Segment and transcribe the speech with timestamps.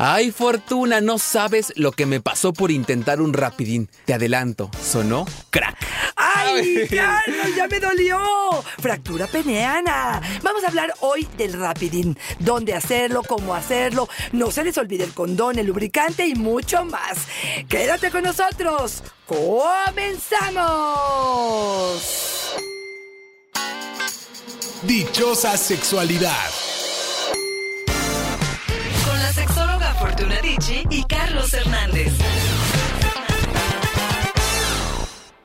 [0.00, 3.90] Ay, Fortuna, no sabes lo que me pasó por intentar un rapidín.
[4.04, 5.76] Te adelanto, sonó crack.
[6.14, 8.20] ¡Ay, Carlos, ya me dolió!
[8.78, 10.22] Fractura peneana.
[10.44, 12.16] Vamos a hablar hoy del rapidín.
[12.38, 14.08] Dónde hacerlo, cómo hacerlo.
[14.30, 17.18] No se les olvide el condón, el lubricante y mucho más.
[17.68, 19.02] Quédate con nosotros.
[19.26, 20.54] ¡Comenzamos!
[24.84, 26.67] Dichosa sexualidad.
[30.60, 32.12] Y Carlos Hernández.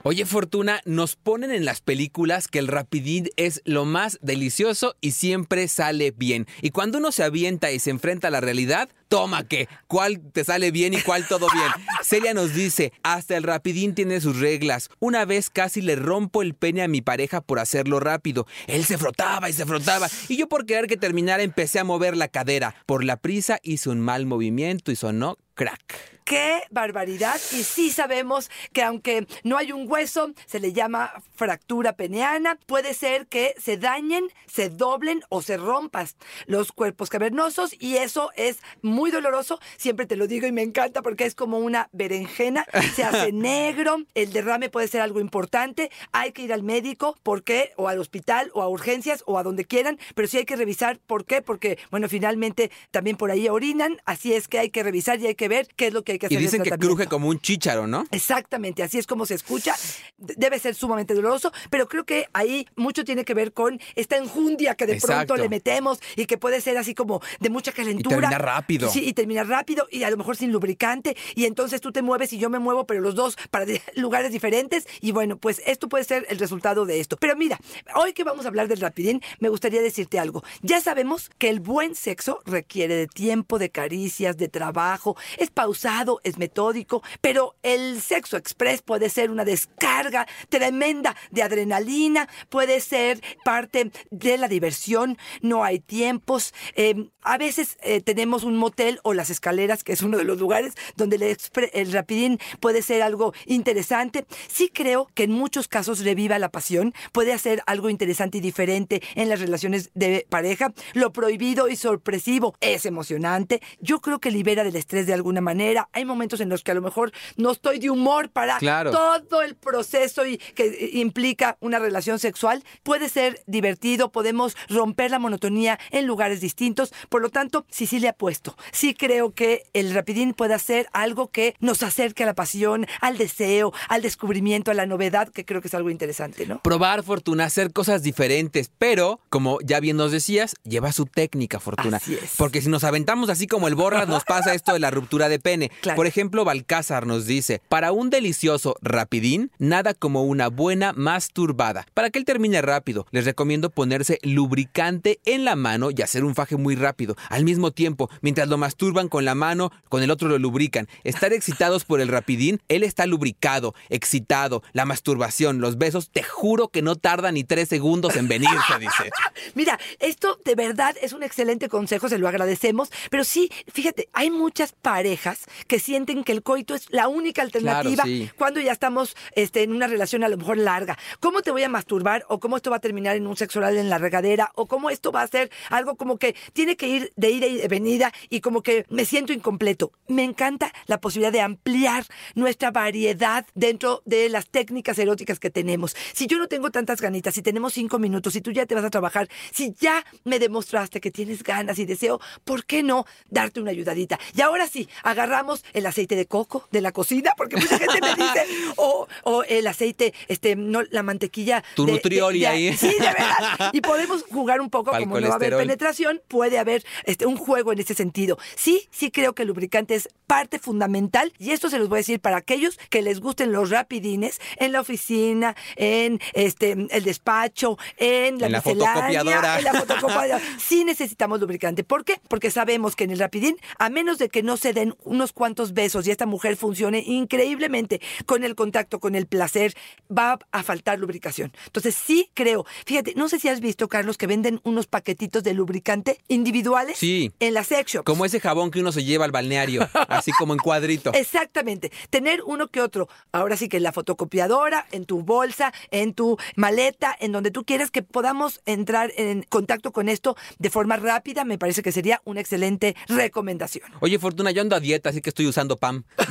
[0.06, 5.12] Oye, Fortuna, nos ponen en las películas que el rapidín es lo más delicioso y
[5.12, 6.46] siempre sale bien.
[6.62, 10.44] Y cuando uno se avienta y se enfrenta a la realidad, toma que, cuál te
[10.44, 11.72] sale bien y cuál todo bien.
[12.04, 14.90] Celia nos dice, hasta el rapidín tiene sus reglas.
[15.00, 18.46] Una vez casi le rompo el pene a mi pareja por hacerlo rápido.
[18.68, 20.10] Él se frotaba y se frotaba.
[20.28, 22.76] Y yo por querer que terminara empecé a mover la cadera.
[22.86, 26.13] Por la prisa hice un mal movimiento y sonó crack.
[26.26, 27.40] ¡Qué barbaridad!
[27.52, 32.94] Y sí sabemos que aunque no hay un hueso, se le llama fractura peneana, puede
[32.94, 36.08] ser que se dañen, se doblen o se rompan
[36.48, 39.60] los cuerpos cavernosos y eso es muy doloroso.
[39.78, 43.98] Siempre te lo digo y me encanta porque es como una berenjena, se hace negro,
[44.16, 47.72] el derrame puede ser algo importante, hay que ir al médico, ¿por qué?
[47.76, 51.00] O al hospital o a urgencias o a donde quieran, pero sí hay que revisar,
[51.00, 51.42] ¿por qué?
[51.42, 55.36] Porque, bueno, finalmente también por ahí orinan, así es que hay que revisar y hay
[55.36, 56.40] que ver qué es lo que hay que hacer.
[56.40, 58.06] Y dicen que cruje como un chícharo, ¿no?
[58.12, 59.76] Exactamente, así es como se escucha.
[60.18, 64.76] Debe ser sumamente doloroso, pero creo que ahí mucho tiene que ver con esta enjundia
[64.76, 65.34] que de Exacto.
[65.34, 68.18] pronto le metemos y que puede ser así como de mucha calentura.
[68.18, 68.90] termina rápido.
[68.90, 72.34] Sí, y termina rápido y a lo mejor sin lubricante y entonces tú te mueves
[72.34, 76.04] y yo me muevo, pero los dos para lugares diferentes y bueno, pues esto puede
[76.04, 77.18] ser el resultado de esto.
[77.18, 77.60] Pero mira,
[77.96, 80.44] hoy que vamos a hablar del rapidín, me gustaría decirte algo.
[80.62, 86.03] Ya sabemos que el buen sexo requiere de tiempo, de caricias, de trabajo, es pausado,
[86.24, 93.22] es metódico, pero el sexo express puede ser una descarga tremenda de adrenalina, puede ser
[93.44, 96.54] parte de la diversión, no hay tiempos.
[96.76, 100.40] eh, a veces eh, tenemos un motel o las escaleras, que es uno de los
[100.40, 101.38] lugares donde el,
[101.74, 104.26] el rapidín puede ser algo interesante.
[104.50, 109.02] Sí creo que en muchos casos reviva la pasión, puede hacer algo interesante y diferente
[109.16, 110.74] en las relaciones de pareja.
[110.94, 113.62] Lo prohibido y sorpresivo es emocionante.
[113.80, 115.90] Yo creo que libera del estrés de alguna manera.
[115.94, 118.92] Hay momentos en los que a lo mejor no estoy de humor para Claro.
[118.92, 122.64] todo el proceso y que implica una relación sexual.
[122.84, 126.94] Puede ser divertido, podemos romper la monotonía en lugares distintos.
[127.10, 128.56] Por lo tanto, sí, sí le apuesto.
[128.72, 133.18] Sí creo que el rapidín puede hacer algo que nos acerque a la pasión, al
[133.18, 136.60] deseo, al descubrimiento, a la novedad, que creo que es algo interesante, ¿no?
[136.62, 141.98] Probar, Fortuna, hacer cosas diferentes, pero, como ya bien nos decías, lleva su técnica, Fortuna.
[141.98, 142.34] Así es.
[142.38, 145.40] Porque si nos aventamos así como el borras, nos pasa esto de la ruptura de
[145.40, 145.72] pene.
[145.84, 145.98] Claro.
[145.98, 151.86] Por ejemplo, Balcázar nos dice, para un delicioso rapidín, nada como una buena masturbada.
[151.94, 156.36] Para que él termine rápido, les recomiendo ponerse lubricante en la mano y hacer un
[156.36, 157.18] faje muy rápido.
[157.28, 160.88] Al mismo tiempo, mientras lo masturban con la mano, con el otro lo lubrican.
[161.04, 166.70] Estar excitados por el rapidín, él está lubricado, excitado, la masturbación, los besos, te juro
[166.70, 169.12] que no tarda ni tres segundos en venirse, dice.
[169.54, 174.32] Mira, esto de verdad es un excelente consejo, se lo agradecemos, pero sí, fíjate, hay
[174.32, 178.30] muchas parejas que sienten que el coito es la única alternativa sí.
[178.38, 180.98] cuando ya estamos este, en una relación a lo mejor larga.
[181.20, 182.26] ¿Cómo te voy a masturbar?
[182.30, 184.52] ¿O cómo esto va a terminar en un sexo oral en la regadera?
[184.56, 187.58] ¿O cómo esto va a ser algo como que tiene que ir de ida y
[187.58, 189.92] de venida y como que me siento incompleto?
[190.08, 192.06] Me encanta la posibilidad de ampliar
[192.36, 195.96] nuestra variedad dentro de las técnicas eróticas que tenemos.
[196.14, 198.84] Si yo no tengo tantas ganitas, si tenemos cinco minutos, si tú ya te vas
[198.84, 203.62] a trabajar, si ya me demostraste que tienes ganas y deseo, ¿por qué no darte
[203.62, 204.20] una ayudadita?
[204.36, 208.16] Y ahora sí, agarramos el aceite de coco de la cocina, porque mucha gente me
[208.16, 208.46] dice,
[208.78, 211.64] o, o el aceite, este, no, la mantequilla.
[211.76, 212.78] Tu de- nutrioli de- de- ahí.
[212.78, 213.72] Sí, de verdad.
[213.74, 217.26] Y podemos jugar un poco, Pa'l como no va a haber penetración, puede haber este,
[217.26, 218.38] un juego en ese sentido.
[218.56, 222.00] Sí, sí creo que el lubricante es parte fundamental, y esto se los voy a
[222.00, 227.78] decir para aquellos que les gusten los rapidines en la oficina, en este el despacho,
[227.98, 229.58] en la, En la miscelánea, fotocopiadora.
[229.60, 230.42] en la fotocopiadora.
[230.58, 231.84] Sí necesitamos lubricante.
[231.84, 232.20] ¿Por qué?
[232.28, 235.53] Porque sabemos que en el rapidín, a menos de que no se den unos cuantos
[235.74, 239.74] besos y esta mujer funcione increíblemente con el contacto, con el placer,
[240.16, 241.52] va a faltar lubricación.
[241.66, 242.66] Entonces sí creo.
[242.86, 247.32] Fíjate, no sé si has visto, Carlos, que venden unos paquetitos de lubricante individuales Sí.
[247.40, 248.06] en la sex shops.
[248.06, 251.12] Como ese jabón que uno se lleva al balneario, así como en cuadrito.
[251.14, 251.92] Exactamente.
[252.10, 253.08] Tener uno que otro.
[253.32, 257.64] Ahora sí que en la fotocopiadora, en tu bolsa, en tu maleta, en donde tú
[257.64, 262.22] quieras que podamos entrar en contacto con esto de forma rápida, me parece que sería
[262.26, 263.86] una excelente recomendación.
[264.02, 266.04] Oye, Fortuna, yo ando a dieta, así que estoy usando PAM.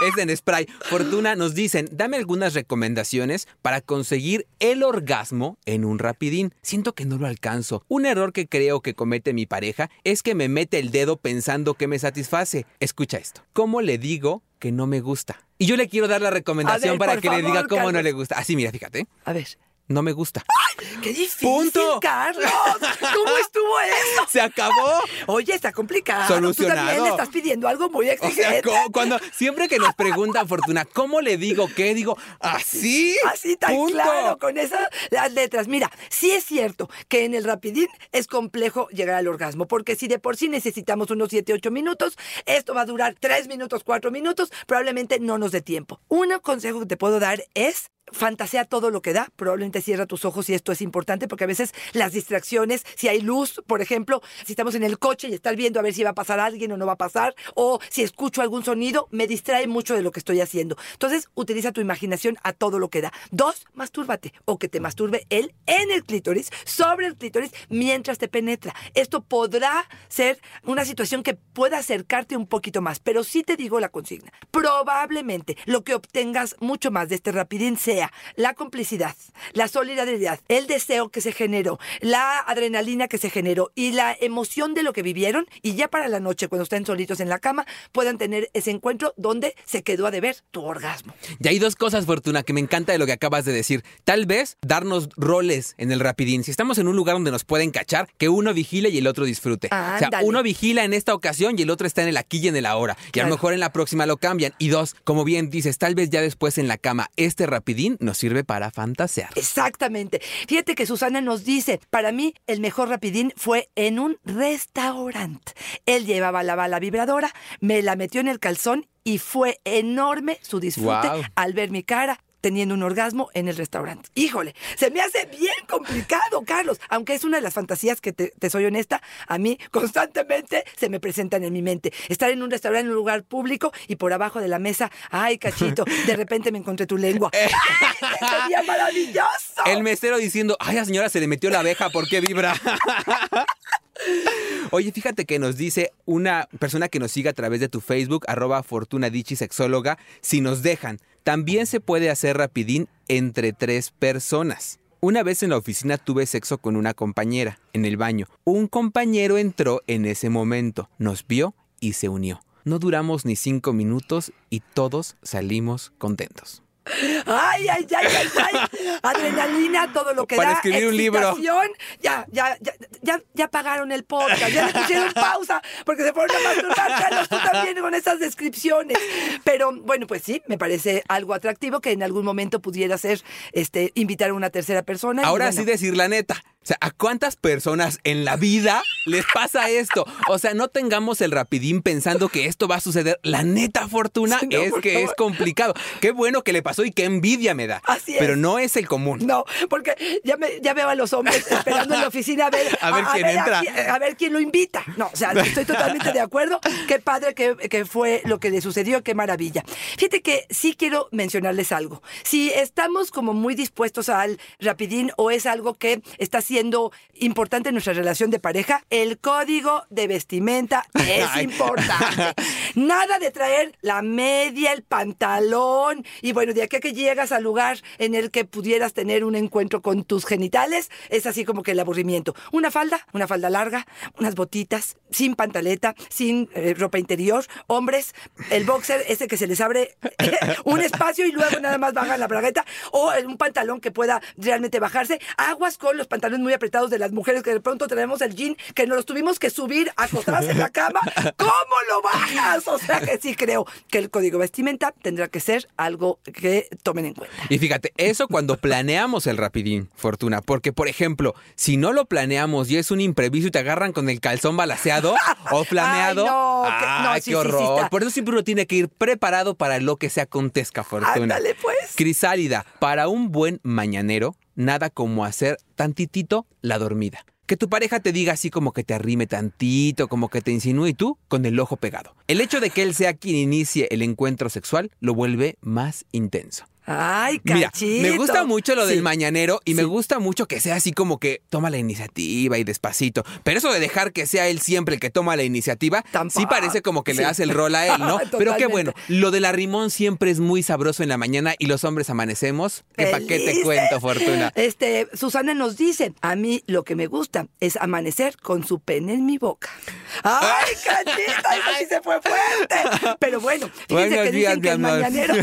[0.00, 0.66] es en spray.
[0.88, 6.54] Fortuna, nos dicen, dame algunas recomendaciones para conseguir el orgasmo en un rapidín.
[6.62, 7.84] Siento que no lo alcanzo.
[7.88, 11.74] Un error que creo que comete mi pareja es que me mete el dedo pensando
[11.74, 12.66] que me satisface.
[12.80, 13.42] Escucha esto.
[13.52, 15.44] ¿Cómo le digo que no me gusta?
[15.58, 18.12] Y yo le quiero dar la recomendación ver, para que le diga cómo no le
[18.12, 18.38] gusta.
[18.38, 19.06] Así, mira, fíjate.
[19.24, 19.46] A ver.
[19.90, 20.44] No me gusta.
[21.02, 21.98] ¡Qué difícil, Punto.
[22.00, 22.48] Carlos!
[23.00, 24.26] ¿Cómo estuvo eso?
[24.28, 25.00] ¡Se acabó!
[25.26, 26.28] Oye, está complicado.
[26.28, 26.80] Solucionado.
[26.80, 28.70] Tú también le estás pidiendo algo muy O sea, exigente.
[28.92, 31.92] cuando siempre que nos preguntan Fortuna, ¿cómo le digo qué?
[31.94, 33.16] Digo, así.
[33.32, 33.94] Así tan punto.
[33.94, 35.66] claro, con esas las letras.
[35.66, 40.06] Mira, sí es cierto que en el rapidín es complejo llegar al orgasmo, porque si
[40.06, 42.16] de por sí necesitamos unos 7, 8 minutos,
[42.46, 46.00] esto va a durar 3 minutos, 4 minutos, probablemente no nos dé tiempo.
[46.06, 50.24] Un consejo que te puedo dar es fantasea todo lo que da, probablemente cierra tus
[50.24, 54.22] ojos y esto es importante porque a veces las distracciones, si hay luz, por ejemplo,
[54.44, 56.72] si estamos en el coche y estar viendo a ver si va a pasar alguien
[56.72, 60.12] o no va a pasar, o si escucho algún sonido, me distrae mucho de lo
[60.12, 60.76] que estoy haciendo.
[60.92, 63.12] Entonces, utiliza tu imaginación a todo lo que da.
[63.30, 68.28] Dos, mastúrbate o que te masturbe él en el clítoris, sobre el clítoris, mientras te
[68.28, 68.74] penetra.
[68.94, 73.80] Esto podrá ser una situación que pueda acercarte un poquito más, pero sí te digo
[73.80, 74.32] la consigna.
[74.50, 77.99] Probablemente lo que obtengas mucho más de este rapidín sea
[78.36, 79.14] la complicidad,
[79.52, 84.74] la solidaridad, el deseo que se generó, la adrenalina que se generó y la emoción
[84.74, 87.66] de lo que vivieron y ya para la noche cuando estén solitos en la cama
[87.92, 91.14] puedan tener ese encuentro donde se quedó a deber tu orgasmo.
[91.38, 93.84] Y hay dos cosas, Fortuna, que me encanta de lo que acabas de decir.
[94.04, 96.44] Tal vez darnos roles en el rapidín.
[96.44, 99.24] Si estamos en un lugar donde nos pueden cachar, que uno vigile y el otro
[99.24, 99.68] disfrute.
[99.68, 102.48] O sea, uno vigila en esta ocasión y el otro está en el aquí y
[102.48, 102.96] en el ahora.
[103.12, 104.54] Y a lo mejor en la próxima lo cambian.
[104.58, 108.18] Y dos, como bien dices, tal vez ya después en la cama, este rapidín nos
[108.18, 109.30] sirve para fantasear.
[109.34, 110.20] Exactamente.
[110.46, 115.52] Fíjate que Susana nos dice, para mí el mejor rapidín fue en un restaurante.
[115.86, 120.60] Él llevaba la bala vibradora, me la metió en el calzón y fue enorme su
[120.60, 124.08] disfrute al ver mi cara teniendo un orgasmo en el restaurante.
[124.14, 126.80] Híjole, se me hace bien complicado, Carlos.
[126.88, 130.88] Aunque es una de las fantasías que te, te soy honesta, a mí constantemente se
[130.88, 131.92] me presentan en mi mente.
[132.08, 135.38] Estar en un restaurante, en un lugar público y por abajo de la mesa, ay,
[135.38, 137.30] cachito, de repente me encontré tu lengua.
[138.40, 139.64] Sería maravilloso.
[139.66, 142.54] El mesero diciendo, ay, la señora se le metió la abeja, ¿por qué vibra?
[144.70, 148.24] Oye, fíjate que nos dice una persona que nos sigue a través de tu Facebook,
[148.28, 148.64] arroba
[149.34, 154.78] Sexóloga, si nos dejan, también se puede hacer rapidín entre tres personas.
[155.00, 158.26] Una vez en la oficina tuve sexo con una compañera, en el baño.
[158.44, 162.40] Un compañero entró en ese momento, nos vio y se unió.
[162.64, 166.62] No duramos ni cinco minutos y todos salimos contentos.
[167.26, 168.98] Ay, ay, ay, ay, ay.
[169.02, 170.56] Adrenalina, todo lo que Para da.
[170.56, 171.28] escribir un libro.
[171.30, 171.68] excitación.
[172.00, 172.72] Ya, ya, ya,
[173.02, 177.28] ya, ya pagaron el podcast, ya le pusieron pausa porque se fueron a masturbar, Carlos,
[177.28, 178.98] tú también con esas descripciones.
[179.44, 183.22] Pero bueno, pues sí, me parece algo atractivo que en algún momento pudiera ser
[183.52, 185.22] este, invitar a una tercera persona.
[185.22, 186.42] Ahora bueno, sí decir la neta.
[186.62, 190.04] O sea, ¿a cuántas personas en la vida les pasa esto?
[190.28, 193.18] O sea, no tengamos el rapidín pensando que esto va a suceder.
[193.22, 195.08] La neta fortuna Sí, no, es que favor.
[195.08, 195.74] es complicado.
[196.02, 197.80] Qué bueno que le pasó y qué envidia me da.
[197.86, 198.18] Así es.
[198.18, 199.26] Pero no es el común.
[199.26, 202.66] No, porque ya, me, ya veo a los hombres esperando en la oficina a ver,
[202.82, 203.62] A ver quién entra.
[203.94, 204.84] A, ver quién lo invita.
[204.98, 206.60] No, o sea, estoy totalmente de acuerdo.
[206.86, 209.64] Qué padre que, que fue lo que le sucedió, qué maravilla.
[209.96, 212.02] Fíjate que sí quiero mencionarles algo.
[212.22, 217.76] Si estamos como muy dispuestos al rapidín o es algo que está siendo importante en
[217.76, 222.34] nuestra relación de pareja, el código de vestimenta es importante.
[222.74, 227.44] Nada de traer la media, el pantalón y bueno, de aquí a que llegas al
[227.44, 231.70] lugar en el que pudieras tener un encuentro con tus genitales, es así como que
[231.70, 232.34] el aburrimiento.
[232.50, 233.86] Una falda, una falda larga,
[234.18, 238.12] unas botitas, sin pantaleta, sin eh, ropa interior, hombres,
[238.50, 239.96] el boxer ese que se les abre
[240.64, 244.80] un espacio y luego nada más bajan la bragueta o un pantalón que pueda realmente
[244.80, 245.20] bajarse.
[245.36, 248.56] Aguas con los pantalones muy apretados de las mujeres que de pronto tenemos el jean
[248.74, 251.00] que nos los tuvimos que subir acostadas en la cama.
[251.36, 252.66] ¿Cómo lo bajas?
[252.68, 257.06] O sea que sí creo que el código vestimenta tendrá que ser algo que tomen
[257.06, 257.34] en cuenta.
[257.48, 260.40] Y fíjate, eso cuando planeamos el rapidín, Fortuna.
[260.42, 264.08] Porque, por ejemplo, si no lo planeamos y es un imprevisto y te agarran con
[264.08, 265.14] el calzón balaseado
[265.50, 266.24] o flameado.
[266.24, 267.88] Ay, no, que- no, ¡ay, sí, qué sí horror!
[267.90, 271.12] Por eso siempre uno tiene que ir preparado para lo que se acontezca, Fortuna.
[271.36, 271.76] Ándale, pues.
[271.96, 277.24] Crisálida, para un buen mañanero, nada como hacer tantitito la dormida.
[277.46, 280.88] Que tu pareja te diga así como que te arrime tantito, como que te insinúe
[280.88, 282.14] y tú con el ojo pegado.
[282.28, 286.66] El hecho de que él sea quien inicie el encuentro sexual lo vuelve más intenso.
[286.92, 288.02] Ay, Mira, cachito.
[288.02, 291.40] me gusta mucho lo del mañanero y me gusta mucho que sea así como que
[291.48, 293.22] toma la iniciativa y despacito.
[293.44, 296.40] Pero eso de dejar que sea él siempre el que toma la iniciativa, Tampoco.
[296.40, 298.18] sí parece como que le hace el rol a él, ¿no?
[298.36, 301.84] Pero qué bueno, lo del arrimón siempre es muy sabroso en la mañana y los
[301.84, 302.82] hombres amanecemos.
[302.96, 304.52] ¿Que ¿Para qué te cuento, Fortuna?
[304.56, 309.14] Este, Susana nos dice, a mí lo que me gusta es amanecer con su pene
[309.14, 309.70] en mi boca.
[310.24, 311.54] ¡Ay, cachita!
[311.54, 313.16] Eso sí se fue fuerte.
[313.20, 315.34] Pero bueno, fíjense Buenos que días, dicen que el mañanero...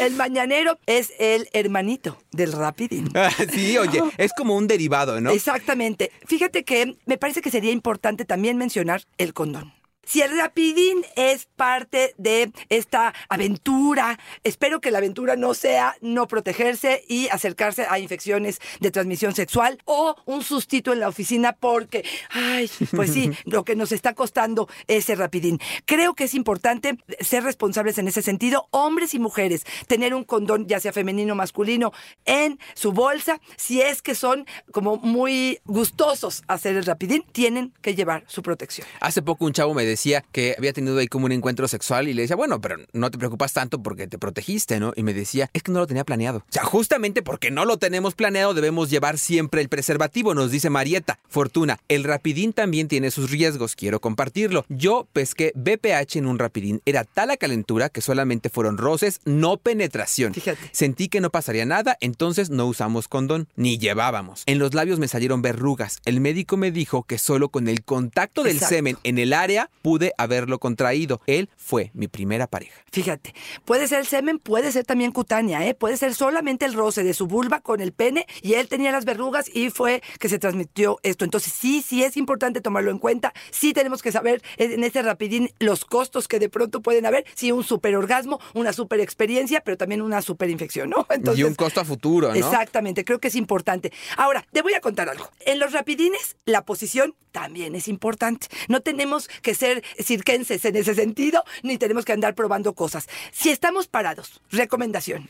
[0.00, 3.10] el mañanero es el hermanito del rapidín.
[3.52, 5.30] sí, oye, es como un derivado, ¿no?
[5.30, 6.10] Exactamente.
[6.26, 9.72] Fíjate que me parece que sería importante también mencionar el condón.
[10.10, 16.26] Si el rapidín es parte de esta aventura, espero que la aventura no sea no
[16.26, 22.04] protegerse y acercarse a infecciones de transmisión sexual o un sustito en la oficina porque,
[22.30, 25.60] ay, pues sí, lo que nos está costando ese rapidín.
[25.84, 30.66] Creo que es importante ser responsables en ese sentido, hombres y mujeres, tener un condón,
[30.66, 31.92] ya sea femenino o masculino,
[32.24, 33.40] en su bolsa.
[33.56, 38.88] Si es que son como muy gustosos hacer el rapidín, tienen que llevar su protección.
[38.98, 39.99] Hace poco un chavo me decía
[40.32, 43.18] que había tenido ahí como un encuentro sexual y le decía, bueno, pero no te
[43.18, 44.92] preocupas tanto porque te protegiste, ¿no?
[44.96, 46.38] Y me decía, es que no lo tenía planeado.
[46.38, 50.70] O sea, justamente porque no lo tenemos planeado debemos llevar siempre el preservativo, nos dice
[50.70, 51.18] Marieta.
[51.28, 54.64] Fortuna, el rapidín también tiene sus riesgos, quiero compartirlo.
[54.68, 59.56] Yo pesqué BPH en un rapidín, era tal la calentura que solamente fueron roces, no
[59.56, 60.34] penetración.
[60.34, 60.70] Fíjate.
[60.72, 64.42] Sentí que no pasaría nada, entonces no usamos condón, ni llevábamos.
[64.46, 66.00] En los labios me salieron verrugas.
[66.04, 68.74] El médico me dijo que solo con el contacto del Exacto.
[68.74, 71.20] semen en el área pude haberlo contraído.
[71.26, 72.82] Él fue mi primera pareja.
[72.92, 73.34] Fíjate,
[73.64, 75.74] puede ser semen, puede ser también cutánea, ¿eh?
[75.74, 79.04] puede ser solamente el roce de su vulva con el pene y él tenía las
[79.04, 81.24] verrugas y fue que se transmitió esto.
[81.24, 85.50] Entonces sí, sí es importante tomarlo en cuenta, sí tenemos que saber en este rapidín
[85.58, 89.76] los costos que de pronto pueden haber, sí un super orgasmo, una super experiencia, pero
[89.76, 91.06] también una super infección, ¿no?
[91.36, 92.34] y un costo a futuro, ¿no?
[92.34, 93.92] Exactamente, creo que es importante.
[94.16, 95.28] Ahora, te voy a contar algo.
[95.40, 98.48] En los rapidines, la posición también es importante.
[98.68, 99.69] No tenemos que ser
[100.02, 103.08] cirquenses en ese sentido, ni tenemos que andar probando cosas.
[103.32, 105.28] Si estamos parados, recomendación.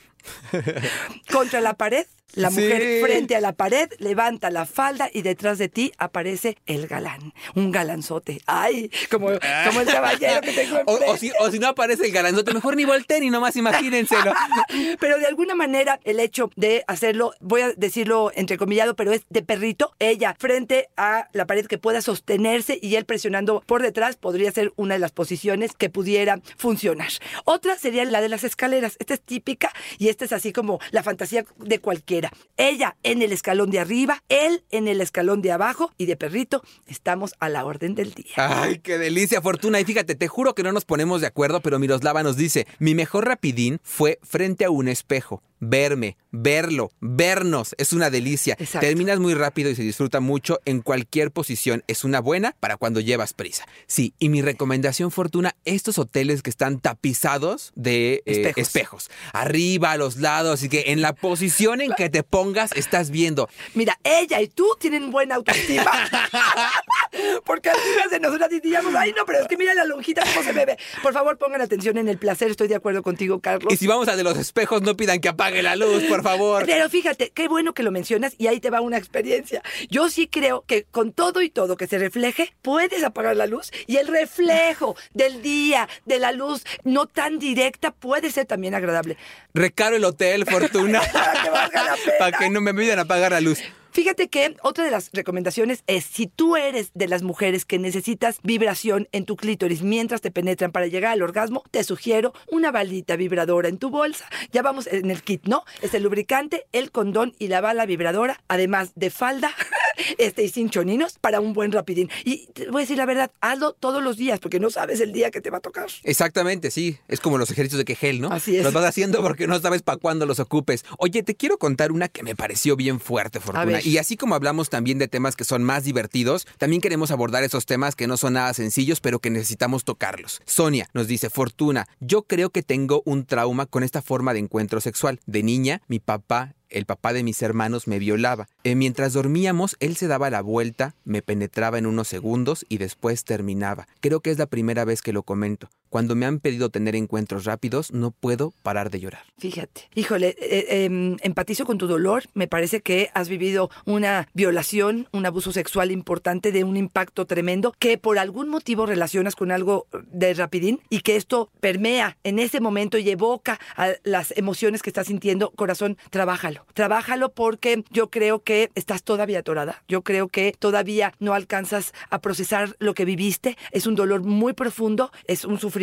[1.33, 2.61] Contra la pared, la Sí.
[2.61, 7.33] mujer frente a la pared levanta la falda y detrás de ti aparece el galán,
[7.57, 8.41] un galanzote.
[8.47, 9.29] Ay, como,
[9.67, 12.77] como el caballero que tengo O, o si, o si no aparece el galanzote, mejor
[12.77, 14.33] ni volteen y nomás imagínenselo.
[15.01, 19.43] Pero de alguna manera el hecho de hacerlo, voy a decirlo entrecomillado, pero es de
[19.43, 24.53] perrito, ella frente a la pared que pueda sostenerse y él presionando por detrás podría
[24.53, 27.09] ser una de las posiciones que pudiera funcionar.
[27.45, 28.95] Otra sería la de las escaleras.
[29.01, 32.31] Esta es típica y esta es así como la fantasía de cualquiera.
[32.57, 36.63] Ella en el escalón de arriba, él en el escalón de abajo y de perrito
[36.87, 38.35] estamos a la orden del día.
[38.37, 39.81] Ay, qué delicia, Fortuna.
[39.81, 42.95] Y fíjate, te juro que no nos ponemos de acuerdo, pero Miroslava nos dice, mi
[42.95, 45.43] mejor rapidín fue frente a un espejo.
[45.63, 48.57] Verme, verlo, vernos, es una delicia.
[48.59, 48.87] Exacto.
[48.87, 51.85] Terminas muy rápido y se disfruta mucho en cualquier posición.
[51.87, 53.67] Es una buena para cuando llevas prisa.
[53.87, 59.11] Sí, y mi recomendación, Fortuna, estos hoteles que están tapizados de eh, Espejos.
[59.33, 63.49] Arriba, a los lados, y que en la posición en que te pongas estás viendo.
[63.75, 65.91] Mira, ella y tú tienen buena autoestima.
[67.45, 70.53] Porque algunas de nosotras diríamos, ay, no, pero es que mira la lonjita cómo se
[70.53, 70.77] me ve.
[71.03, 72.51] Por favor, pongan atención en el placer.
[72.51, 73.73] Estoy de acuerdo contigo, Carlos.
[73.73, 76.67] Y si vamos a de los espejos, no pidan que apague la luz, por favor.
[76.67, 79.63] Pero fíjate, qué bueno que lo mencionas y ahí te va una experiencia.
[79.89, 83.71] Yo sí creo que con todo y todo que se refleje, puedes apagar la luz
[83.87, 89.17] y el reflejo del día, de la luz no tan directa, puede ser también agradable.
[89.55, 91.01] Recaro el hotel, Fortuna.
[91.13, 92.19] Para que valga la pena.
[92.19, 93.61] Para que no me vayan a apagar la luz.
[93.93, 98.39] Fíjate que otra de las recomendaciones es si tú eres de las mujeres que necesitas
[98.45, 103.17] vibración en tu clítoris mientras te penetran para llegar al orgasmo, te sugiero una balita
[103.17, 104.27] vibradora en tu bolsa.
[104.53, 105.65] Ya vamos en el kit, ¿no?
[105.83, 109.53] Es el lubricante, el condón y la bala vibradora, además de falda,
[110.19, 112.11] este y sin choninos para un buen rapidín.
[112.25, 115.13] Y te voy a decir la verdad, hazlo todos los días porque no sabes el
[115.13, 115.89] día que te va a tocar.
[116.05, 116.99] Exactamente, sí.
[117.09, 118.29] Es como los ejercicios de Kegel, ¿no?
[118.29, 118.65] Así es.
[118.65, 120.85] Los vas haciendo porque no sabes para cuándo los ocupes.
[120.99, 123.81] Oye, te quiero contar una que me pareció bien fuerte, Fortuna.
[123.83, 127.67] Y así como hablamos también de temas que son más divertidos, también queremos abordar esos
[127.67, 130.41] temas que no son nada sencillos, pero que necesitamos tocarlos.
[130.45, 134.81] Sonia nos dice, Fortuna, yo creo que tengo un trauma con esta forma de encuentro
[134.81, 135.21] sexual.
[135.27, 138.49] De niña, mi papá el papá de mis hermanos me violaba.
[138.65, 143.25] Eh, mientras dormíamos, él se daba la vuelta, me penetraba en unos segundos y después
[143.25, 143.89] terminaba.
[144.01, 145.69] Creo que es la primera vez que lo comento.
[145.91, 149.23] Cuando me han pedido tener encuentros rápidos, no puedo parar de llorar.
[149.39, 152.23] Fíjate, híjole, eh, em, empatizo con tu dolor.
[152.33, 157.75] Me parece que has vivido una violación, un abuso sexual importante de un impacto tremendo
[157.77, 162.61] que por algún motivo relacionas con algo de rapidín y que esto permea en ese
[162.61, 165.51] momento y evoca a las emociones que estás sintiendo.
[165.51, 166.67] Corazón, trabájalo.
[166.73, 169.83] Trabájalo porque yo creo que estás todavía atorada.
[169.89, 173.57] Yo creo que todavía no alcanzas a procesar lo que viviste.
[173.73, 175.80] Es un dolor muy profundo, es un sufrimiento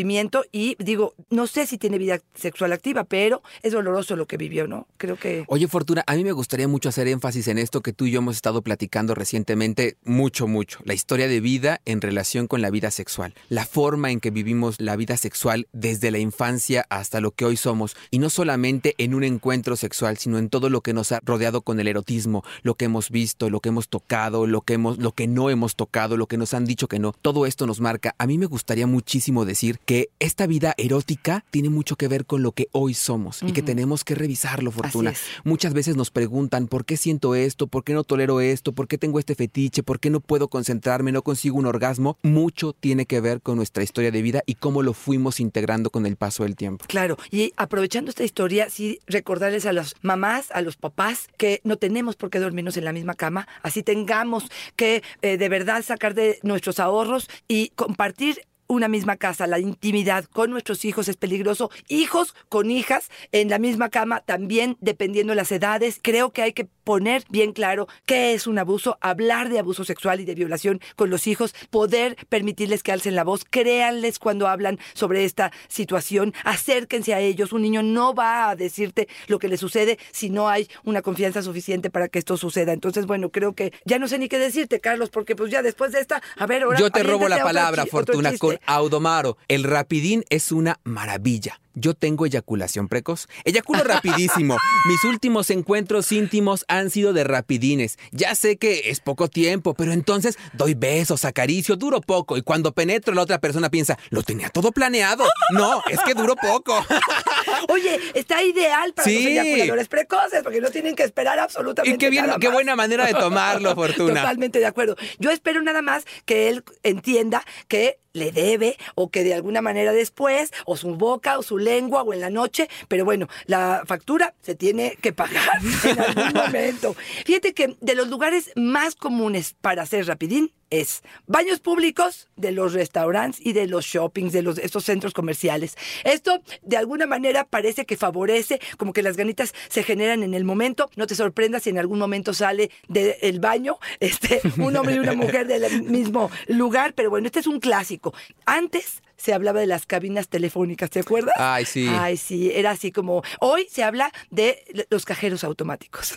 [0.52, 4.68] y digo, no sé si tiene vida sexual activa, pero es doloroso lo que vivió,
[4.68, 4.88] ¿no?
[4.98, 5.46] Creo que...
[5.48, 8.20] Oye, Fortuna, a mí me gustaría mucho hacer énfasis en esto que tú y yo
[8.20, 10.80] hemos estado platicando recientemente, mucho, mucho.
[10.84, 13.34] La historia de vida en relación con la vida sexual.
[13.50, 17.58] La forma en que vivimos la vida sexual desde la infancia hasta lo que hoy
[17.58, 17.96] somos.
[18.12, 21.62] Y no solamente en un encuentro sexual, sino en todo lo que nos ha rodeado
[21.62, 25.12] con el erotismo, lo que hemos visto, lo que hemos tocado, lo que, hemos, lo
[25.12, 27.14] que no hemos tocado, lo que nos han dicho que no.
[27.14, 28.16] Todo esto nos marca.
[28.18, 32.44] A mí me gustaría muchísimo decir que esta vida erótica tiene mucho que ver con
[32.44, 35.14] lo que hoy somos y que tenemos que revisarlo, Fortuna.
[35.46, 38.98] Muchas veces nos preguntan por qué siento esto, por qué no tolero esto, por qué
[38.98, 42.18] tengo este fetiche, por qué no puedo concentrarme, no consigo un orgasmo.
[42.22, 46.06] Mucho tiene que ver con nuestra historia de vida y cómo lo fuimos integrando con
[46.06, 46.84] el paso del tiempo.
[46.90, 51.78] Claro, y aprovechando esta historia, sí recordarles a las mamás, a los papás, que no
[51.78, 56.14] tenemos por qué dormirnos en la misma cama, así tengamos que eh, de verdad sacar
[56.14, 61.72] de nuestros ahorros y compartir una misma casa, la intimidad con nuestros hijos es peligroso.
[61.88, 66.00] Hijos con hijas en la misma cama también, dependiendo de las edades.
[66.02, 70.22] Creo que hay que poner bien claro qué es un abuso, hablar de abuso sexual
[70.22, 74.80] y de violación con los hijos, poder permitirles que alcen la voz, créanles cuando hablan
[74.94, 77.52] sobre esta situación, acérquense a ellos.
[77.52, 81.42] Un niño no va a decirte lo que le sucede si no hay una confianza
[81.42, 82.72] suficiente para que esto suceda.
[82.72, 85.92] Entonces, bueno, creo que ya no sé ni qué decirte, Carlos, porque pues ya después
[85.92, 89.36] de esta, a ver, ahora Yo te robo la palabra, Fortuna, con Audomaro.
[89.50, 91.60] El rapidín es una maravilla.
[91.80, 93.28] Yo tengo eyaculación precoz.
[93.46, 94.58] Eyaculo rapidísimo.
[94.88, 97.98] Mis últimos encuentros íntimos han sido de rapidines.
[98.12, 102.36] Ya sé que es poco tiempo, pero entonces doy besos, acaricio, duro poco.
[102.38, 105.26] Y cuando penetro, la otra persona piensa, lo tenía todo planeado.
[105.54, 106.84] No, es que duró poco.
[107.70, 109.16] Oye, está ideal para Sí.
[109.16, 112.54] los eyaculadores precoces, porque no tienen que esperar absolutamente Y qué, bien, nada qué más.
[112.56, 114.22] buena manera de tomarlo, Fortuna.
[114.22, 114.96] Totalmente de acuerdo.
[115.20, 119.94] Yo espero nada más que él entienda que le debe o que de alguna manera
[119.94, 124.34] después, o su boca, o su lengua, o en la noche, pero bueno, la factura
[124.42, 126.96] se tiene que pagar en algún momento.
[127.26, 132.74] Fíjate que de los lugares más comunes para hacer rapidín es baños públicos de los
[132.74, 135.78] restaurantes y de los shoppings, de los, estos centros comerciales.
[136.04, 140.44] Esto de alguna manera parece que favorece, como que las ganitas se generan en el
[140.44, 140.90] momento.
[140.96, 145.14] No te sorprendas si en algún momento sale del baño este, un hombre y una
[145.14, 148.07] mujer del mismo lugar, pero bueno, este es un clásico.
[148.46, 151.34] Antes se hablaba de las cabinas telefónicas, ¿te acuerdas?
[151.38, 151.88] Ay, sí.
[151.90, 153.24] Ay, sí, era así como...
[153.40, 156.14] Hoy se habla de los cajeros automáticos.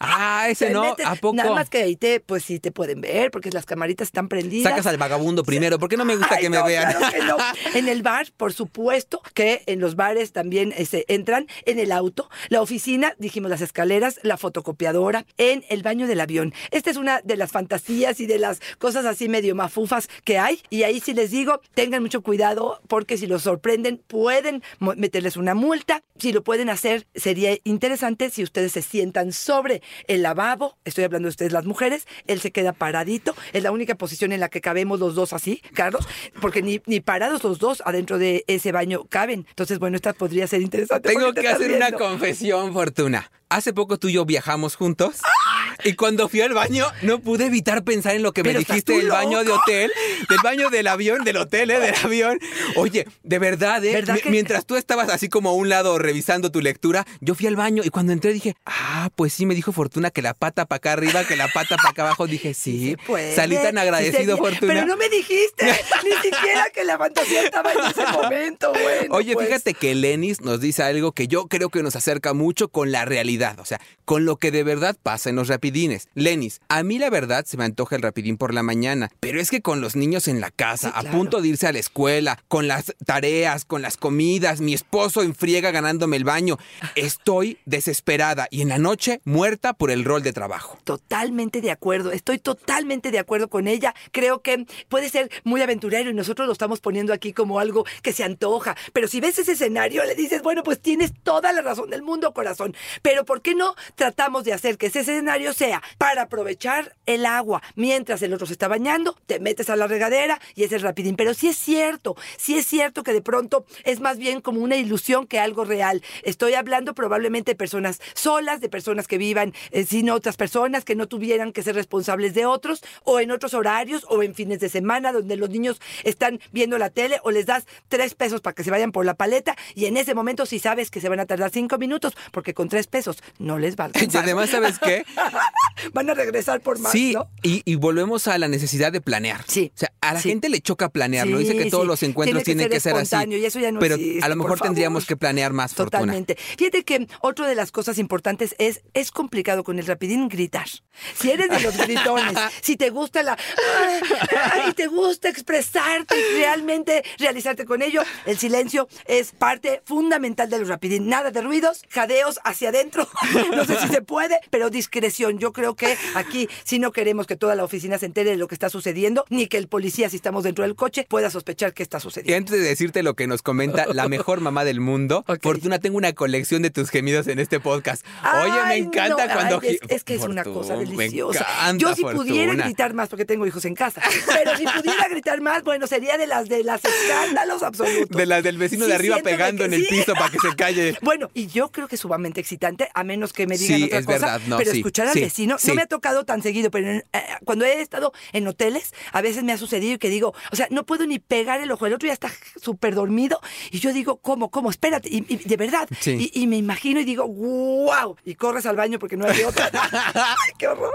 [0.00, 1.36] Ah, ese no, metes- ¿a poco?
[1.36, 4.70] Nada más que ahí te, pues sí te pueden ver, porque las camaritas están prendidas.
[4.70, 6.92] Sacas al vagabundo primero, porque no me gusta Ay, que me vean.
[6.92, 7.36] claro que no.
[7.74, 12.28] En el bar, por supuesto, que en los bares también este, entran, en el auto,
[12.48, 16.52] la oficina, dijimos las escaleras, la fotocopiadora, en el baño del avión.
[16.70, 20.60] Esta es una de las fantasías y de las cosas así medio mafufas que hay.
[20.70, 24.64] Y ahí sí les digo, tengan mucho cuidado, porque si los sorprenden, pueden
[24.96, 26.02] meterles una multa.
[26.18, 30.76] Si lo pueden hacer, sería interesante si ustedes se sientan sobre el lavabo.
[30.84, 32.08] Estoy hablando de ustedes, las mujeres.
[32.26, 33.36] Él se queda paradito.
[33.52, 36.08] Es la única posición en la que cabemos los dos así, Carlos,
[36.40, 39.46] porque ni, ni parados los dos adentro de ese baño caben.
[39.48, 41.08] Entonces, bueno, esta podría ser interesante.
[41.08, 43.30] Tengo ¿Por qué te que hacer una confesión, Fortuna.
[43.54, 45.16] Hace poco tú y yo viajamos juntos.
[45.82, 49.08] Y cuando fui al baño, no pude evitar pensar en lo que me dijiste del
[49.08, 49.90] baño de hotel,
[50.28, 51.80] del baño del avión, del hotel, ¿eh?
[51.80, 52.38] del avión.
[52.76, 53.92] Oye, de verdad, ¿eh?
[53.92, 57.34] ¿Verdad Mi- que- Mientras tú estabas así como a un lado revisando tu lectura, yo
[57.34, 60.32] fui al baño y cuando entré dije, ah, pues sí, me dijo Fortuna que la
[60.34, 62.26] pata para acá arriba, que la pata para acá abajo.
[62.26, 64.36] Dije, sí, puede, salí tan agradecido.
[64.38, 64.72] Fortuna.
[64.72, 65.66] Pero no me dijiste
[66.04, 69.14] ni siquiera que la fantasía estaba en ese momento, bueno.
[69.14, 69.48] Oye, pues.
[69.48, 73.04] fíjate que Lenis nos dice algo que yo creo que nos acerca mucho con la
[73.04, 76.08] realidad, o sea, con lo que de verdad pasa en los rapidines.
[76.14, 79.50] Lenis, a mí la verdad se me antoja el rapidín por la mañana, pero es
[79.50, 82.38] que con los niños en la casa, Sí, a punto de irse a la escuela,
[82.48, 86.58] con las tareas, con las comidas, mi esposo en friega ganándome el baño,
[86.94, 90.78] estoy desesperada y en la noche muerta por el rol de trabajo.
[90.84, 93.94] Totalmente de acuerdo, estoy totalmente de acuerdo con ella.
[94.12, 98.12] Creo que puede ser muy aventurero y nosotros lo estamos poniendo aquí como algo que
[98.12, 98.76] se antoja.
[98.92, 102.32] Pero si ves ese escenario, le dices, bueno, pues tienes toda la razón del mundo,
[102.32, 102.74] corazón.
[103.02, 107.62] Pero ¿por qué no tratamos de hacer que ese escenario sea para aprovechar el agua
[107.74, 111.16] mientras el otro se está bañando, te metes a la regadera y es el rapidín?
[111.16, 114.76] Pero sí es cierto, sí es cierto que de pronto es más bien como una
[114.76, 116.02] ilusión que algo real.
[116.22, 120.94] Estoy hablando probablemente de personas solas, de personas que vivan eh, sin otras personas, que
[120.94, 124.68] no tuvieran que ser responsables de otros, o en otros horarios, o en fines de
[124.68, 128.64] semana, donde los niños están viendo la tele, o les das tres pesos para que
[128.64, 131.26] se vayan por la paleta, y en ese momento sí sabes que se van a
[131.26, 134.24] tardar cinco minutos, porque con tres pesos no les va a Y alcanzar.
[134.24, 135.04] además, ¿sabes qué?
[135.92, 137.28] Van a regresar por más, Sí, ¿no?
[137.42, 139.44] y, y volvemos a la necesidad de planear.
[139.46, 140.28] Sí, O sea, a la sí.
[140.30, 141.38] gente le choca planearlo.
[141.38, 143.16] Sí, Dice que todos los encuentros Tiene tienen que que ser así.
[143.30, 146.00] y eso ya no Pero existe, a lo mejor tendríamos que planear más, Fortuna.
[146.00, 146.36] Totalmente.
[146.58, 150.66] Fíjate que otra de las cosas importantes es, es complicado con el rapidín gritar.
[151.18, 153.36] Si eres de los gritones, si te gusta la...
[154.68, 160.58] y te gusta expresarte y realmente realizarte con ello, el silencio es parte fundamental de
[160.60, 161.08] los rapidín.
[161.08, 163.03] Nada de ruidos, jadeos hacia adentro.
[163.54, 165.38] No sé si se puede, pero discreción.
[165.38, 168.48] Yo creo que aquí si no queremos que toda la oficina se entere de lo
[168.48, 171.82] que está sucediendo, ni que el policía, si estamos dentro del coche, pueda sospechar qué
[171.82, 172.36] está Y sucediendo.
[172.36, 175.42] antes de decirte lo que nos comenta la mejor mamá del mundo, Ok.
[175.42, 178.04] Fortuna, tengo una colección de tus gemidos en este podcast.
[178.42, 179.60] Oye, me encanta no, cuando...
[179.62, 181.40] ay, es, que es una cosa deliciosa.
[181.40, 184.00] encanta, Yo si pudiera gritar más, porque tengo hijos en casa,
[184.32, 188.16] pero si pudiera gritar más, bueno, sería de las de las escándalos absolutos.
[188.16, 189.88] De las del vecino Sí, de arriba pegando en el sí.
[189.90, 190.96] piso para que se calle.
[191.02, 193.98] Bueno, y yo creo que es sumamente excitante, a menos que me digan Sí, otra
[193.98, 194.18] es cosa.
[194.18, 196.88] verdad, no, pero sí, escuchar al sí, vecino no me ha tocado tan seguido, pero
[196.90, 200.34] en- eh, cuando he estado en hoteles, a veces me ha sucedido y que digo,
[200.52, 201.86] o sea, no puedo ni pegar el ojo.
[201.86, 202.30] El otro ya está
[202.60, 204.70] súper dormido y yo digo, ¿cómo, cómo?
[204.70, 205.08] Espérate.
[205.10, 205.88] Y, y de verdad.
[206.06, 208.16] Y, y me imagino y digo, ¡wow!
[208.24, 209.70] Y corres al baño porque no hay otra.
[210.14, 210.94] ¡Ay, qué horror!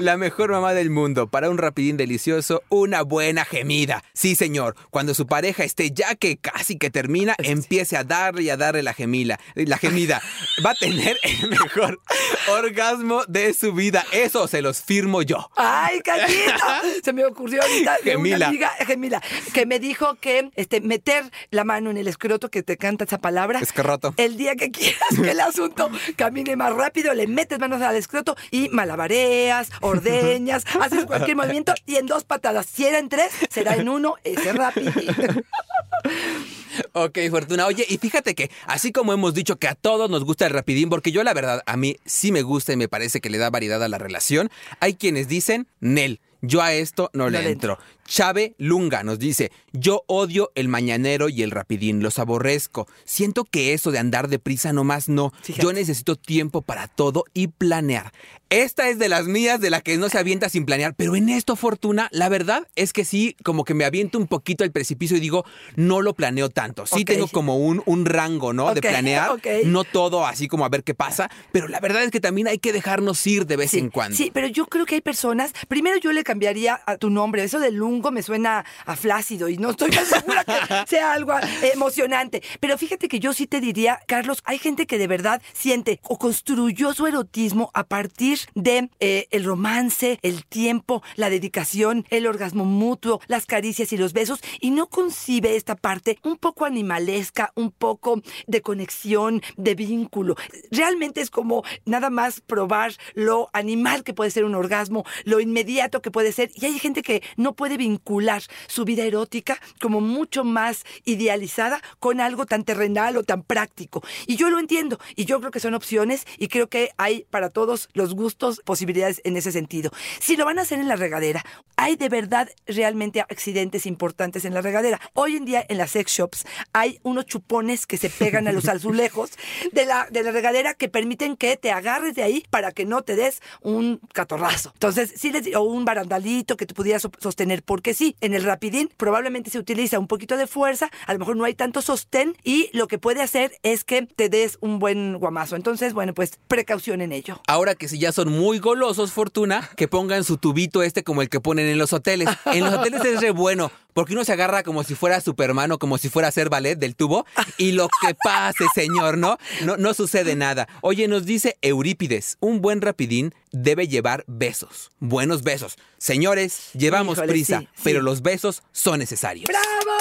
[0.00, 1.28] La mejor mamá del mundo.
[1.28, 4.02] Para un rapidín delicioso, una buena gemida.
[4.14, 4.76] Sí, señor.
[4.90, 8.82] Cuando su pareja esté ya que casi que termina, empiece a darle y a darle
[8.82, 9.38] la gemila.
[9.54, 10.22] La gemida.
[10.64, 12.00] Va a tener el mejor
[12.48, 14.04] orgasmo de su vida.
[14.12, 15.50] Eso se los firmo yo.
[15.56, 16.82] ¡Ay, Carlita!
[17.04, 18.36] Se me ocurrió ahorita de Gemila.
[18.36, 22.62] una amiga, Gemila, que me dijo que este, meter la mano en el escroto, que
[22.62, 23.60] te canta esa palabra.
[23.60, 24.14] Escroto.
[24.16, 28.36] El día que quieras que el asunto camine más rápido, le metes manos al escroto
[28.50, 32.66] y malabareas, ordeñas, haces cualquier movimiento y en dos patadas.
[32.66, 34.92] Si era en tres, será en uno, ese rápido.
[36.92, 37.66] Ok, Fortuna.
[37.66, 40.88] Oye, y fíjate que así como hemos dicho que a todos nos gusta el rapidín,
[40.88, 43.50] porque yo la verdad, a mí sí me gusta y me parece que le da
[43.50, 47.78] variedad a la relación, hay quienes dicen, Nel, yo a esto no, le le entro.
[48.06, 52.86] Chave Lunga nos dice, yo odio el mañanero y el rapidín, los aborrezco.
[53.04, 55.32] Siento que eso de andar deprisa nomás no.
[55.42, 55.62] Fíjate.
[55.62, 58.12] Yo necesito tiempo para todo y planear.
[58.48, 61.28] Esta es de las mías, de la que no se avienta sin planear, pero en
[61.28, 65.16] esto, Fortuna, la verdad es que sí, como que me aviento un poquito al precipicio
[65.16, 66.86] y digo, no lo planeo tanto.
[66.86, 68.72] Sí tengo como un, un rango, ¿no?
[68.72, 69.32] de planear,
[69.64, 72.58] no todo así como a ver qué pasa, pero la verdad es que también hay
[72.58, 74.16] que dejarnos ir de vez Sí, en cuando.
[74.16, 75.52] Sí, pero yo creo que hay personas.
[75.66, 77.42] Primero, yo le cambiaría a tu nombre.
[77.42, 80.52] Eso de lungo me suena a flácido y no estoy tan segura que
[80.88, 82.42] sea algo eh, emocionante.
[82.60, 86.16] Pero fíjate que yo sí te diría, Carlos, hay gente que de verdad siente o
[86.16, 92.64] construyó su erotismo a partir de eh, el romance, el tiempo, la dedicación, el orgasmo
[92.64, 97.70] mutuo, las caricias y los besos y no concibe esta parte un poco animalesca, un
[97.70, 100.36] poco de conexión, de vínculo.
[100.70, 106.02] Realmente es como nada más probar lo animal que puede ser un orgasmo, lo inmediato
[106.02, 106.50] que puede ser.
[106.54, 112.20] Y hay gente que no puede vincular su vida erótica como mucho más idealizada con
[112.20, 114.02] algo tan terrenal o tan práctico.
[114.26, 114.98] Y yo lo entiendo.
[115.14, 119.20] Y yo creo que son opciones y creo que hay para todos los gustos posibilidades
[119.24, 119.90] en ese sentido.
[120.20, 121.44] Si lo van a hacer en la regadera
[121.76, 124.98] hay de verdad realmente accidentes importantes en la regadera.
[125.12, 128.66] Hoy en día en las sex shops hay unos chupones que se pegan a los
[128.68, 129.30] azulejos
[129.72, 133.02] de la, de la regadera que permiten que te agarres de ahí para que no
[133.02, 134.70] te des un catorrazo.
[134.72, 138.42] Entonces, sí les o un barandalito que te pudieras so- sostener, porque sí, en el
[138.42, 142.34] rapidín probablemente se utiliza un poquito de fuerza, a lo mejor no hay tanto sostén
[142.42, 145.56] y lo que puede hacer es que te des un buen guamazo.
[145.56, 147.40] Entonces, bueno, pues precaución en ello.
[147.46, 151.28] Ahora que si ya son muy golosos, Fortuna, que pongan su tubito este como el
[151.28, 152.28] que ponen en los hoteles.
[152.46, 155.78] En los hoteles es re bueno, porque uno se agarra como si fuera Superman o
[155.78, 157.26] como si fuera a hacer ballet del tubo
[157.58, 159.36] y lo que pase, señor, ¿no?
[159.64, 160.66] No, no sucede nada.
[160.80, 165.76] Oye, nos dice Eurípides, un buen rapidín debe llevar besos, buenos besos.
[165.98, 167.80] Señores, llevamos Híjole, prisa, sí, sí.
[167.84, 169.46] pero los besos son necesarios.
[169.46, 169.98] ¡Bravo!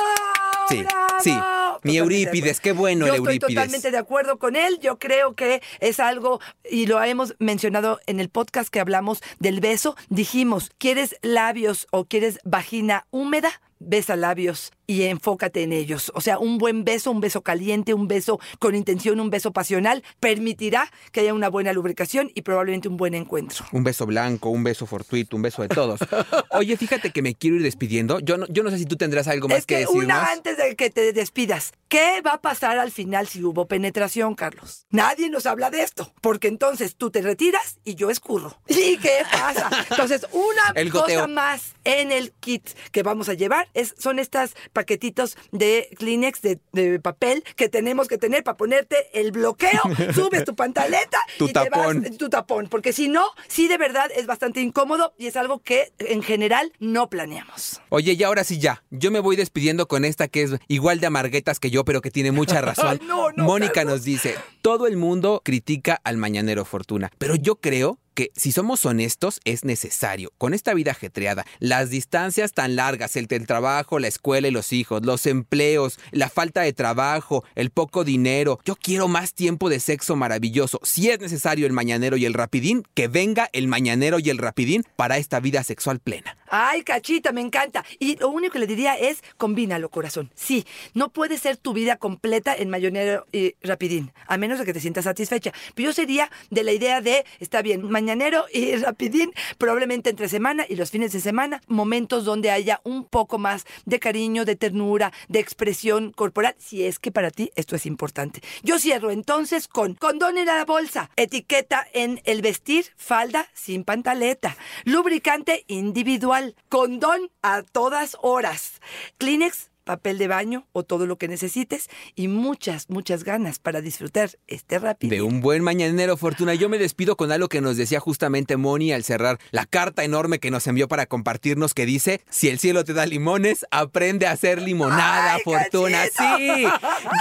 [0.70, 1.16] Sí, ¡Bravo!
[1.22, 1.38] sí.
[1.86, 3.56] Mi Eurípides, qué bueno Yo el estoy Eurípides.
[3.56, 4.80] totalmente de acuerdo con él.
[4.82, 9.60] Yo creo que es algo, y lo hemos mencionado en el podcast que hablamos del
[9.60, 9.96] beso.
[10.10, 13.62] Dijimos, ¿quieres labios o quieres vagina húmeda?
[13.80, 16.12] Besa labios y enfócate en ellos.
[16.16, 20.04] O sea, un buen beso, un beso caliente, un beso con intención, un beso pasional,
[20.20, 23.66] permitirá que haya una buena lubricación y probablemente un buen encuentro.
[23.72, 26.00] Un beso blanco, un beso fortuito, un beso de todos.
[26.52, 28.20] Oye, fíjate que me quiero ir despidiendo.
[28.20, 30.04] Yo no, yo no sé si tú tendrás algo más Es que, decirnos.
[30.04, 31.74] una antes de que te despidas.
[31.88, 34.86] ¿Qué va a pasar al final si hubo penetración, Carlos?
[34.90, 38.60] Nadie nos habla de esto, porque entonces tú te retiras y yo escurro.
[38.68, 39.70] ¿Y qué pasa?
[39.90, 44.56] Entonces, una El cosa más en el kit que vamos a llevar es, son estos
[44.76, 49.82] paquetitos de Kleenex de, de papel que tenemos que tener para ponerte el bloqueo,
[50.14, 52.04] subes tu pantaleta Tu y te tapón.
[52.04, 55.60] vas tu tapón, porque si no, sí de verdad es bastante incómodo y es algo
[55.64, 57.82] que en general no planeamos.
[57.90, 58.84] Oye, y ahora sí ya.
[58.92, 62.12] Yo me voy despidiendo con esta que es igual de amarguetas que yo, pero que
[62.12, 63.00] tiene mucha razón.
[63.02, 63.96] Ay, no, no, Mónica Carlos.
[63.96, 68.86] nos dice, todo el mundo critica al mañanero Fortuna, pero yo creo que si somos
[68.86, 70.32] honestos es necesario.
[70.38, 74.74] Con esta vida ajetreada, las distancias tan largas, el del trabajo, la escuela y los
[74.74, 79.80] hijos, los empleos, la falta de trabajo, el poco dinero, yo quiero más tiempo de
[79.80, 80.80] sexo maravilloso.
[80.84, 84.84] Si es necesario el mañanero y el rapidín, que venga el mañanero y el rapidín
[84.96, 86.38] para esta vida sexual plena.
[86.58, 87.84] Ay, cachita, me encanta.
[88.00, 90.32] Y lo único que le diría es, combínalo, corazón.
[90.36, 94.72] Sí, no puede ser tu vida completa en mayonero y rapidín, a menos de que
[94.72, 95.52] te sientas satisfecha.
[95.74, 100.66] Pero yo sería de la idea de, está bien, mañanero y rapidín, probablemente entre semana
[100.70, 105.12] y los fines de semana, momentos donde haya un poco más de cariño, de ternura,
[105.28, 108.40] de expresión corporal, si es que para ti esto es importante.
[108.64, 114.56] Yo cierro entonces con condón en la bolsa, etiqueta en el vestir, falda sin pantaleta,
[114.86, 118.82] lubricante individual, condón a todas horas,
[119.18, 124.32] Kleenex, papel de baño o todo lo que necesites y muchas, muchas ganas para disfrutar
[124.48, 125.12] este rápido.
[125.12, 126.56] De un buen mañanero, Fortuna.
[126.56, 130.40] Yo me despido con algo que nos decía justamente Moni al cerrar la carta enorme
[130.40, 134.32] que nos envió para compartirnos que dice, si el cielo te da limones, aprende a
[134.32, 136.04] hacer limonada, ¡Ay, Fortuna.
[136.04, 136.36] cachito!
[136.38, 136.66] Sí,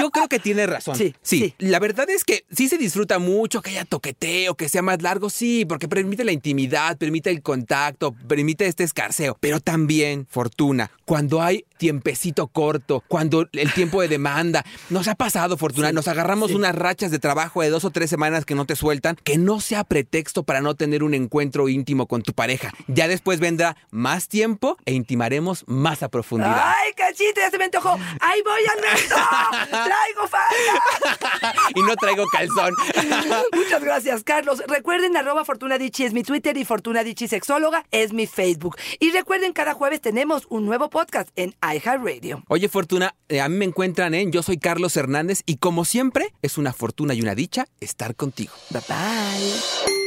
[0.00, 0.96] yo creo que tiene razón.
[0.96, 1.55] Sí, sí.
[1.59, 5.29] La verdad es que sí se disfruta mucho que haya toqueteo, que sea más largo,
[5.31, 9.37] sí, porque permite la intimidad, permite el contacto, permite este escarceo.
[9.40, 15.59] Pero también, Fortuna, cuando hay tiempecito corto, cuando el tiempo de demanda, nos ha pasado,
[15.59, 18.77] Fortuna, nos agarramos unas rachas de trabajo de dos o tres semanas que no te
[18.77, 22.73] sueltan, que no sea pretexto para no tener un encuentro íntimo con tu pareja.
[22.87, 26.62] Ya después vendrá más tiempo e intimaremos más a profundidad.
[26.64, 27.40] ¡Ay, cachita!
[27.40, 27.99] Ya se me antojó.
[28.21, 29.17] ¡Ahí voy, Alberto!
[29.71, 31.55] ¡Traigo falda!
[31.75, 32.73] y no traigo calzón.
[33.53, 34.62] Muchas gracias, Carlos.
[34.69, 38.77] Recuerden, arroba Fortuna Dicci es mi Twitter y Fortuna Dicci Sexóloga es mi Facebook.
[39.01, 42.44] Y recuerden, cada jueves tenemos un nuevo podcast en iHeartRadio.
[42.49, 46.35] Oye, Fortuna, eh, a mí me encuentran en Yo soy Carlos Hernández y como siempre,
[46.43, 48.53] es una fortuna y una dicha estar contigo.
[48.71, 50.04] Bye bye.